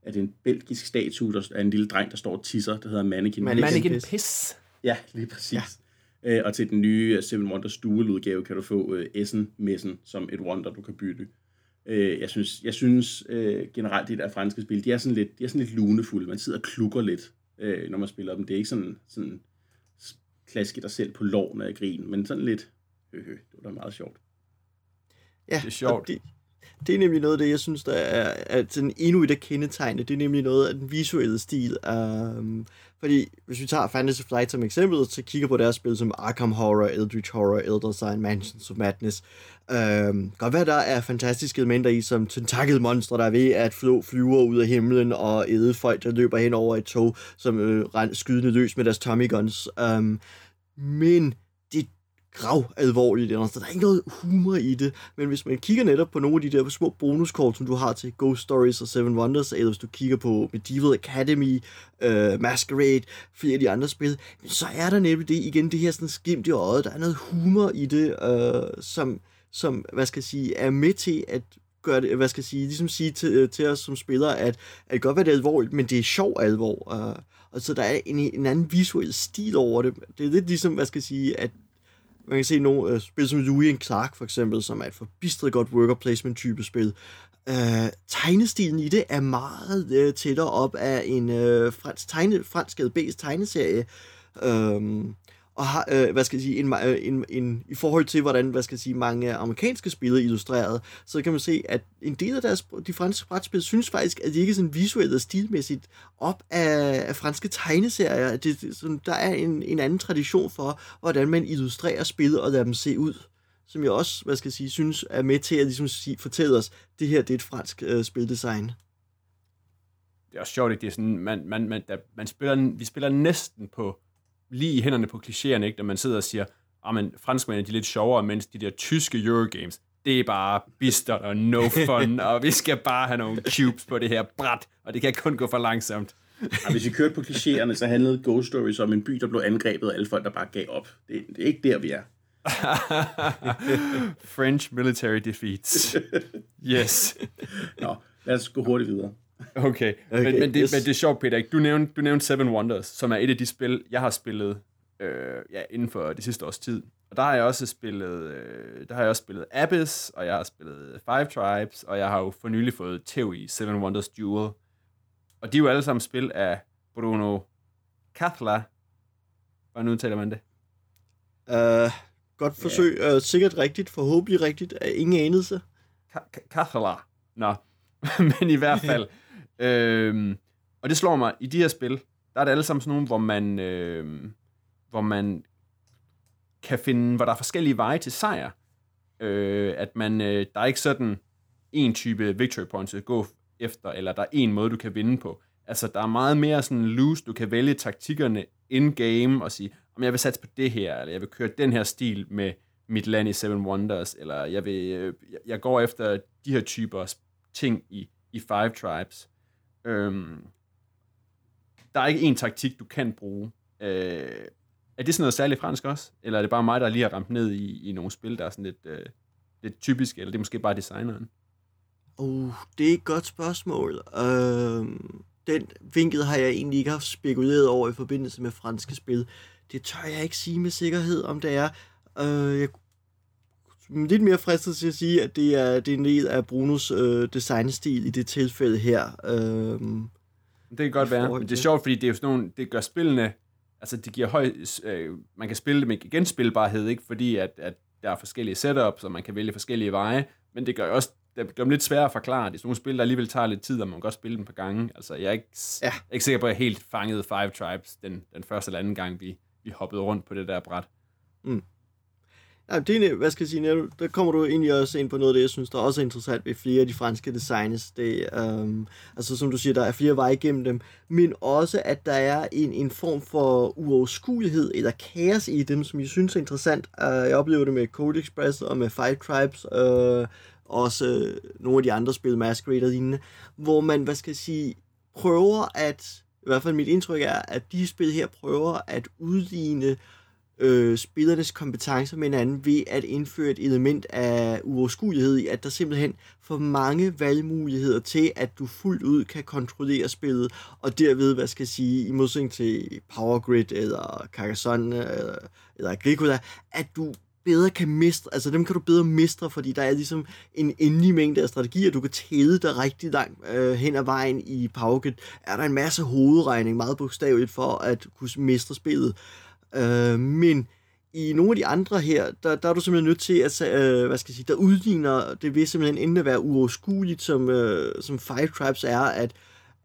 [0.01, 2.89] er det en belgisk statue, der er en lille dreng, der står og tisser, der
[2.89, 3.43] hedder Mannequin.
[3.43, 3.73] Mannequin.
[3.73, 4.57] Mannequin Piss.
[4.85, 5.53] Ja, lige præcis.
[6.23, 6.37] Ja.
[6.37, 10.39] Øh, og til den nye Seven Wonders dual-udgave kan du få øh, Essen-messen som et
[10.39, 11.27] wonder, du kan bytte.
[11.85, 15.39] Øh, jeg synes, jeg synes øh, generelt, de der franske spil, de er sådan lidt,
[15.39, 16.27] de er sådan lidt lunefulde.
[16.27, 18.43] Man sidder og klukker lidt, øh, når man spiller dem.
[18.45, 19.41] Det er ikke sådan, sådan
[20.47, 22.71] klaske dig selv på loven af grin, men sådan lidt,
[23.13, 24.17] øh, øh, det var da meget sjovt.
[25.47, 26.01] Ja, Det er sjovt.
[26.01, 26.21] og Det,
[26.87, 29.39] det er nemlig noget af det, jeg synes, der er, at sådan endnu et af
[29.39, 30.03] kendetegnene.
[30.03, 31.77] Det er nemlig noget af den visuelle stil.
[31.89, 32.67] Um,
[32.99, 36.51] fordi hvis vi tager Fantasy Flight som eksempel, så kigger på deres spil som Arkham
[36.51, 39.23] Horror, Eldritch Horror, Elder Sign, Mansions of Madness.
[39.71, 43.73] Um, godt være, der er fantastiske elementer i, som tentakel monstre, der er ved at
[43.73, 47.59] flå flyver ud af himlen og æde folk, der løber hen over et tog, som
[47.59, 49.69] øh, skydende løs med deres Tommy Guns.
[49.97, 50.19] Um,
[50.77, 51.33] men
[52.35, 55.83] grav alvorligt, eller så der er ikke noget humor i det, men hvis man kigger
[55.83, 58.87] netop på nogle af de der små bonuskort, som du har til Ghost Stories og
[58.87, 61.63] Seven Wonders, eller hvis du kigger på Medieval Academy,
[62.05, 63.01] uh, Masquerade,
[63.33, 66.47] flere af de andre spil, så er der nemlig det igen, det her sådan skimt
[66.47, 69.19] i øjet, der er noget humor i det, uh, som,
[69.51, 71.41] som, hvad skal jeg sige, er med til at
[71.81, 74.57] gøre det, hvad skal jeg sige, ligesom sige til, øh, til os som spillere, at,
[74.87, 76.93] at det godt være, det er alvorligt, men det er sjov alvor.
[76.93, 77.15] Uh,
[77.51, 79.93] og så der er en, en anden visuel stil over det.
[80.17, 81.51] Det er lidt ligesom, hvad skal jeg sige, at
[82.27, 84.93] man kan se nogle uh, spil som Louis and Clark for eksempel, som er et
[84.93, 86.93] forbistret godt worker placement type spil.
[87.49, 87.55] Uh,
[88.07, 93.13] tegnestilen i det er meget uh, tættere op af en uh, fransk, tegne, fransk LB's
[93.17, 93.85] tegneserie.
[94.43, 95.15] Øhm,
[95.55, 98.21] og har, øh, hvad skal jeg sige, en, en, øh, en, en, i forhold til,
[98.21, 101.81] hvordan, hvad skal jeg sige, mange amerikanske spil er illustreret, så kan man se, at
[102.01, 105.13] en del af deres, de franske brætspil synes faktisk, at de ikke er sådan visuelt
[105.13, 105.87] og stilmæssigt
[106.17, 108.37] op af, af franske tegneserier.
[108.37, 112.51] Det, det, sådan, der er en, en anden tradition for, hvordan man illustrerer spil og
[112.51, 113.13] lader dem se ud
[113.67, 116.57] som jeg også, hvad skal jeg sige, synes er med til at ligesom sige, fortælle
[116.57, 118.71] os, det her det er et fransk øh, spildesign.
[120.31, 120.81] det er også sjovt, ikke?
[120.81, 123.99] Det er sådan, man, man, man, der, man spiller, vi spiller næsten på
[124.55, 125.77] lige i hænderne på klichéerne, ikke?
[125.77, 126.45] Når man sidder og siger,
[126.83, 130.61] ah, men franskmændene de er lidt sjovere, mens de der tyske Eurogames, det er bare
[130.79, 134.67] bistert og no fun, og vi skal bare have nogle cubes på det her bræt,
[134.85, 136.15] og det kan kun gå for langsomt.
[136.41, 139.41] Og hvis vi kørte på klichéerne, så handlede Ghost Stories om en by, der blev
[139.45, 140.87] angrebet af alle folk, der bare gav op.
[141.07, 142.01] Det, det er ikke der, vi er.
[144.35, 145.95] French military defeats.
[146.67, 147.17] Yes.
[147.81, 149.11] Nå, lad os gå hurtigt videre.
[149.55, 149.65] Okay,
[150.11, 150.71] okay men, men, det, yes.
[150.71, 151.37] men det er sjovt, Peter.
[151.37, 151.49] Ikke?
[151.49, 154.61] Du, nævnte, du nævnte Seven Wonders, som er et af de spil, jeg har spillet
[154.99, 156.83] øh, ja, inden for det sidste års tid.
[157.09, 160.35] Og der har jeg også spillet, øh, der har jeg også spillet Abyss, og jeg
[160.35, 164.51] har spillet Five Tribes, og jeg har jo for nylig fået i Seven Wonders Duel.
[165.41, 166.59] Og de er jo alle sammen spil af
[166.93, 167.39] Bruno
[168.15, 168.61] Cathala.
[169.71, 170.39] Hvordan udtaler man det?
[171.47, 171.91] Uh,
[172.37, 173.15] godt forsøg, yeah.
[173.15, 175.61] uh, sikkert rigtigt, forhåbentlig rigtigt, er ingen anelse.
[176.49, 176.93] Cathala.
[177.35, 177.55] Nå,
[178.39, 179.07] men i hvert fald
[179.59, 180.37] øhm,
[180.81, 181.99] og det slår mig, i de her spil,
[182.33, 184.33] der er det alle sammen sådan nogle, hvor man, øhm,
[184.89, 185.43] hvor man
[186.63, 188.51] kan finde, hvor der er forskellige veje til sejr.
[189.19, 191.17] Øh, at man, øh, der er ikke sådan
[191.71, 193.25] en type victory points at gå
[193.59, 195.41] efter, eller der er en måde, du kan vinde på.
[195.67, 200.03] Altså, der er meget mere sådan loose, du kan vælge taktikkerne in-game og sige, om
[200.03, 202.53] jeg vil satse på det her, eller jeg vil køre den her stil med
[202.87, 206.61] mit land i Seven Wonders, eller jeg, vil, øh, jeg- jeg går efter de her
[206.61, 207.15] typer
[207.53, 209.29] ting i, i Five Tribes.
[209.85, 210.47] Øhm,
[211.95, 213.51] der er ikke en taktik, du kan bruge.
[213.79, 214.47] Øh,
[214.97, 216.11] er det sådan noget særligt fransk også?
[216.23, 218.45] Eller er det bare mig, der lige har ramt ned i, i nogle spil, der
[218.45, 219.05] er sådan lidt, øh,
[219.61, 221.29] lidt typiske, eller det er måske bare designeren?
[222.17, 224.01] Uh, det er et godt spørgsmål.
[224.17, 224.85] Øh,
[225.47, 229.27] den vinkel har jeg egentlig ikke haft spekuleret over i forbindelse med franske spil.
[229.71, 231.69] Det tør jeg ikke sige med sikkerhed, om det er.
[232.19, 232.69] Øh, jeg
[233.89, 236.91] lidt mere fristet til at sige, at det er, det er en del af Brunos
[236.91, 239.05] øh, designstil i det tilfælde her.
[239.23, 239.79] Øh,
[240.69, 242.69] det kan godt være, men det er sjovt, fordi det er jo sådan nogle, det
[242.69, 243.33] gør spillene,
[243.81, 244.51] altså det giver høj,
[244.83, 249.03] øh, man kan spille det med genspilbarhed, ikke fordi at, at der er forskellige setups,
[249.03, 252.05] og man kan vælge forskellige veje, men det gør også det gør dem lidt sværere
[252.05, 252.49] at forklare.
[252.49, 254.37] Det er sådan nogle spil, der alligevel tager lidt tid, og man kan godt spille
[254.37, 254.89] dem på gange.
[254.95, 255.47] Altså, jeg er ikke,
[255.81, 255.85] ja.
[255.87, 258.79] jeg er ikke sikker på, at jeg helt fangede Five Tribes den, den første eller
[258.79, 260.87] anden gang, vi, vi hoppede rundt på det der bræt.
[261.43, 261.63] Mm.
[262.71, 265.29] Ja, det er, hvad skal jeg sige, der kommer du egentlig også ind på noget
[265.29, 267.91] af det, jeg synes, der også er interessant ved flere af de franske designs.
[267.91, 272.05] Det, øhm, altså som du siger, der er flere veje igennem dem, men også, at
[272.05, 276.39] der er en, en form for uoverskuelighed eller kaos i dem, som jeg synes er
[276.39, 276.87] interessant.
[276.97, 280.27] Uh, jeg oplever det med Code Express og med Five Tribes, øh,
[280.65, 283.19] også øh, nogle af de andre spil, Masquerade og lignende,
[283.55, 284.75] hvor man, hvad skal jeg sige,
[285.15, 289.85] prøver at, i hvert fald mit indtryk er, at de spil her prøver at udligne
[289.85, 289.97] øh,
[290.59, 295.69] øh, spillernes kompetencer med hinanden ved at indføre et element af uoverskuelighed i, at der
[295.69, 301.47] simpelthen for mange valgmuligheder til, at du fuldt ud kan kontrollere spillet, og derved, hvad
[301.47, 305.35] skal jeg sige, i modsætning til Power Grid eller Carcassonne eller,
[305.75, 306.39] eller Agricola,
[306.71, 307.13] at du
[307.45, 311.13] bedre kan mestre, altså dem kan du bedre mestre, fordi der er ligesom en endelig
[311.13, 315.11] mængde af strategier, du kan tæde dig rigtig langt øh, hen ad vejen i Power
[315.43, 319.07] Er der en masse hovedregning, meget bogstaveligt, for at kunne mestre spillet.
[319.09, 319.44] Øh,
[320.19, 320.67] men
[321.15, 324.07] i nogle af de andre her, der, der er du simpelthen nødt til at, øh,
[324.07, 328.01] hvad skal jeg sige, der udligner, det vil simpelthen enten at være uoverskueligt, som, øh,
[328.01, 329.31] som Five Tribes er, at,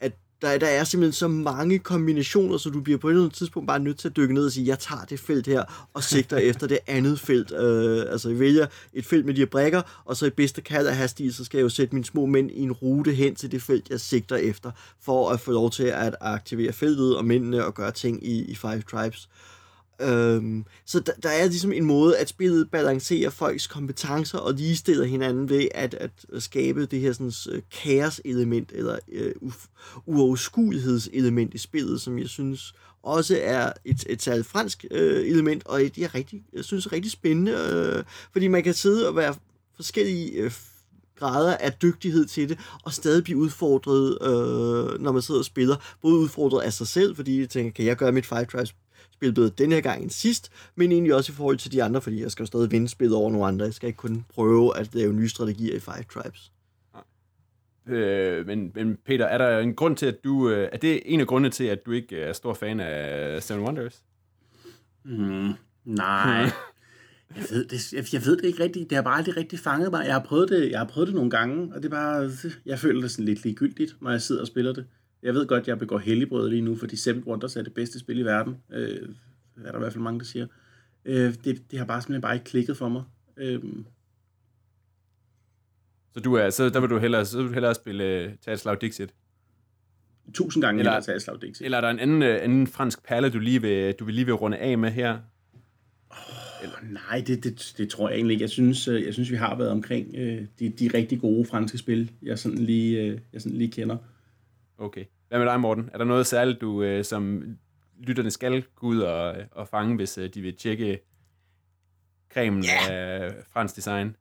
[0.00, 3.36] at der, der er simpelthen så mange kombinationer, så du bliver på et eller andet
[3.36, 6.02] tidspunkt bare nødt til at dykke ned og sige, jeg tager det felt her, og
[6.02, 7.52] sigter efter det andet felt.
[7.52, 10.86] Øh, altså jeg vælger et felt med de her brækker, og så i bedste kald
[10.86, 13.52] af hastighed, så skal jeg jo sætte mine små mænd i en rute hen til
[13.52, 17.64] det felt, jeg sigter efter, for at få lov til at aktivere feltet og mændene
[17.64, 19.28] og gøre ting i, i Five Tribes.
[19.32, 19.59] Øh,
[20.00, 25.04] Øhm, så der, der er ligesom en måde, at spillet balancerer folks kompetencer og ligestiller
[25.04, 29.52] hinanden ved at, at skabe det her sådan, uh, kaos-element eller øh, uh,
[30.06, 35.80] uoverskuelighedselement i spillet, som jeg synes også er et, et særligt fransk uh, element, og
[35.80, 39.34] det er rigtig, jeg synes er rigtig spændende, uh, fordi man kan sidde og være
[39.76, 40.52] forskellige uh,
[41.20, 45.76] grader af dygtighed til det, og stadig blive udfordret, øh, når man sidder og spiller.
[46.02, 48.74] Både udfordret af sig selv, fordi jeg tænker, kan jeg gøre mit Five Tribes
[49.20, 52.00] spil bedre denne her gang end sidst, men egentlig også i forhold til de andre,
[52.00, 53.64] fordi jeg skal jo stadig vinde spillet over nogle andre.
[53.64, 56.52] Jeg skal ikke kun prøve at lave nye strategier i Five Tribes.
[57.88, 60.50] Øh, men, men Peter, er der en grund til, at du...
[60.50, 63.64] Øh, er det en af grundene til, at du ikke er stor fan af Seven
[63.64, 64.02] Wonders?
[65.04, 65.52] Mm,
[65.84, 66.50] nej.
[67.36, 68.90] jeg, ved det, jeg, jeg ved det ikke rigtigt.
[68.90, 70.04] Det har bare aldrig rigtig fanget mig.
[70.04, 72.30] Jeg har prøvet det, jeg har prøvet det nogle gange, og det er bare...
[72.66, 74.86] Jeg føler det sådan lidt ligegyldigt, når jeg sidder og spiller det.
[75.22, 77.98] Jeg ved godt, at jeg begår helligbrød lige nu, fordi Seven Wonders er det bedste
[77.98, 78.56] spil i verden.
[78.72, 79.08] Øh,
[79.64, 80.46] er der i hvert fald mange, der siger.
[81.04, 83.02] Øh, det, det har bare simpelthen bare ikke klikket for mig.
[83.36, 83.62] Øh,
[86.14, 88.52] så, du er, så der vil du hellere, så vil du hellere spille uh, tage
[88.52, 89.14] et slag Dixit?
[90.34, 91.64] Tusind gange eller, hellere tage et slag Dixit.
[91.64, 94.24] Eller er der en anden, uh, anden fransk perle, du, lige vil, du vil lige
[94.24, 95.18] vil runde af med her?
[96.10, 96.16] Oh,
[96.62, 96.76] eller?
[96.82, 98.42] Nej, det, det, det tror jeg egentlig ikke.
[98.42, 101.78] Jeg synes, øh, jeg synes vi har været omkring uh, de, de rigtig gode franske
[101.78, 103.96] spil, jeg sådan lige, uh, jeg sådan lige kender.
[104.80, 105.04] Okay.
[105.28, 105.90] Hvad med dig, Morten?
[105.92, 107.42] Er der noget særligt, du øh, som
[107.98, 110.98] lytterne skal gå ud og, og fange, hvis øh, de vil tjekke
[112.32, 112.90] cremen yeah.
[112.90, 114.16] af fransk design?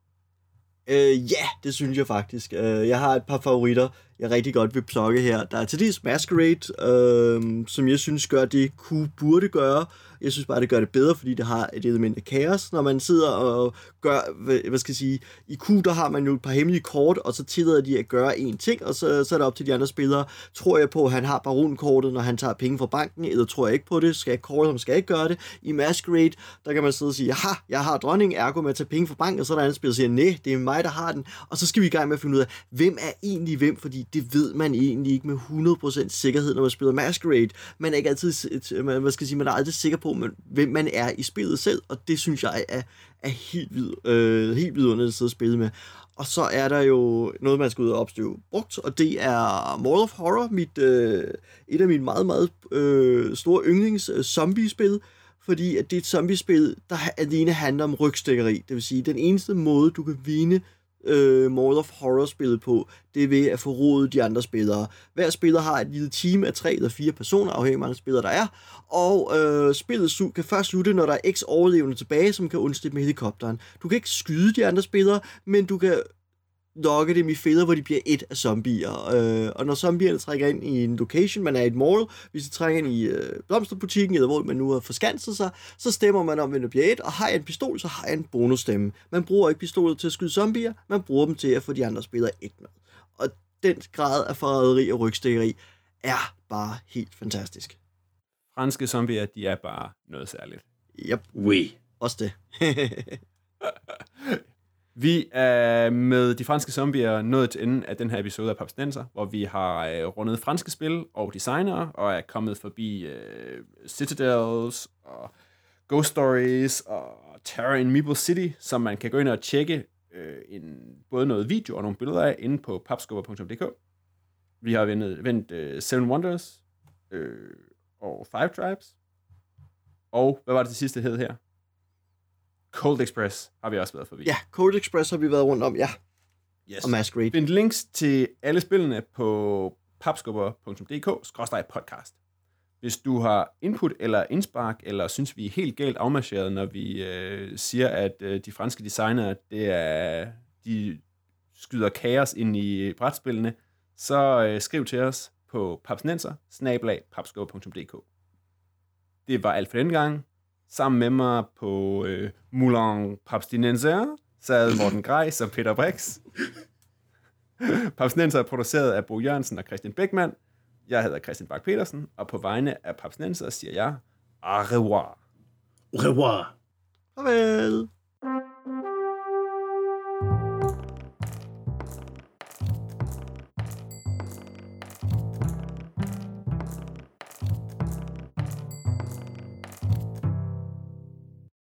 [0.88, 2.52] Øh, ja, yeah, det synes jeg faktisk.
[2.52, 5.44] Uh, jeg har et par favoritter, jeg rigtig godt vil plukke her.
[5.44, 9.86] Der er til dels Masquerade, uh, som jeg synes gør det, kunne burde gøre.
[10.20, 12.82] Jeg synes bare, det gør det bedre, fordi det har et element af kaos, når
[12.82, 14.20] man sidder og gør,
[14.68, 17.34] hvad skal jeg sige, i Q, der har man jo et par hemmelige kort, og
[17.34, 19.74] så tillader de at gøre én ting, og så, så er det op til de
[19.74, 20.24] andre spillere.
[20.54, 23.66] Tror jeg på, at han har baronkortet, når han tager penge fra banken, eller tror
[23.66, 24.16] jeg ikke på det?
[24.16, 25.38] Skal jeg kort, som skal ikke gøre det?
[25.62, 26.30] I Masquerade,
[26.64, 29.06] der kan man sidde og sige, ja, jeg har dronning, ergo med at tage penge
[29.06, 30.90] fra banken, og så er der anden spiller, der siger, nej, det er mig, der
[30.90, 31.24] har den.
[31.48, 33.76] Og så skal vi i gang med at finde ud af, hvem er egentlig hvem,
[33.76, 35.36] fordi det ved man egentlig ikke med
[36.04, 37.48] 100% sikkerhed, når man spiller Masquerade.
[37.78, 38.32] Man er ikke altid,
[38.82, 40.09] man, hvad skal jeg sige, man er aldrig sikker på,
[40.50, 42.82] hvem man er i spillet selv, og det synes jeg er,
[43.22, 45.70] er helt, vid, øh, helt vidunderligt at sidde og spille med.
[46.16, 49.76] Og så er der jo noget, man skal ud og opstøve brugt, og det er
[49.82, 51.24] Mall of Horror, mit, øh,
[51.68, 55.00] et af mine meget, meget øh, store yndlings øh, zombiespil,
[55.42, 58.54] fordi at det er et zombiespil, der alene handler om rygstikkeri.
[58.68, 60.60] Det vil sige, den eneste måde, du kan vinde
[61.04, 64.86] øh, Mall of Horror-spillet på, det er ved at få rodet de andre spillere.
[65.14, 67.94] Hver spiller har et lille team af tre eller fire personer, afhængig af hvor mange
[67.94, 68.46] spillere der er,
[68.88, 72.94] og øh, spillet kan først slutte, når der er x overlevende tilbage, som kan undslippe
[72.94, 73.60] med helikopteren.
[73.82, 76.02] Du kan ikke skyde de andre spillere, men du kan
[76.76, 79.08] lokke dem i fælder, hvor de bliver et af zombier.
[79.14, 82.44] Øh, og når zombierne trækker ind i en location, man er i et mall, hvis
[82.44, 86.22] de trækker ind i øh, blomsterbutikken, eller hvor man nu har forskanset sig, så stemmer
[86.22, 88.24] man om, hvem der bliver et, og har jeg en pistol, så har jeg en
[88.24, 88.92] bonusstemme.
[89.12, 91.86] Man bruger ikke pistolet til at skyde zombier, man bruger dem til at få de
[91.86, 92.68] andre spillere et med.
[93.18, 93.28] Og
[93.62, 95.56] den grad af forræderi og rygstikkeri
[96.02, 97.78] er bare helt fantastisk.
[98.54, 100.62] Franske zombier, de er bare noget særligt.
[100.98, 101.74] Yep, Oui.
[102.00, 102.32] også det.
[105.02, 109.04] Vi er med de franske zombier nået til enden af den her episode af Papstenser,
[109.12, 114.88] hvor vi har øh, rundet franske spil og designere, og er kommet forbi øh, Citadels
[115.04, 115.30] og
[115.88, 117.04] Ghost Stories og
[117.44, 119.84] Terror in Meeple City, som man kan gå ind og tjekke
[120.14, 120.78] øh, en,
[121.10, 123.64] både noget video og nogle billeder af inde på papskubber.dk.
[124.60, 126.64] Vi har vendt, vendt øh, Seven Wonders
[127.10, 127.50] øh,
[128.00, 128.96] og Five Tribes.
[130.12, 131.34] Og hvad var det det sidste hed her?
[132.80, 134.24] Cold Express har vi også været forbi.
[134.24, 135.88] ja, Code Express har vi været rundt om, ja,
[136.70, 136.84] Yes.
[136.84, 137.30] og Masquerade.
[137.30, 142.14] Find links til alle spillene på papskubber.dk-podcast.
[142.80, 147.04] Hvis du har input eller indspark, eller synes, vi er helt galt afmarcheret, når vi
[147.04, 150.28] øh, siger, at øh, de franske designere, det er,
[150.64, 151.00] de
[151.54, 153.54] skyder kaos ind i brætspillene,
[153.96, 156.34] så øh, skriv til os på papsnenser
[159.28, 160.26] Det var alt for denne gang.
[160.70, 166.18] Sammen med mig på øh, Moulin Papstinenser sad Morten Greis og Peter Brix.
[167.98, 170.32] Papsnenser er produceret af Bo Jørgensen og Christian Beckmann.
[170.88, 173.96] Jeg hedder Christian Bak petersen og på vegne af Papsnenser siger jeg
[174.42, 175.18] au revoir.
[175.92, 176.56] Au revoir.
[177.14, 177.88] Farvel.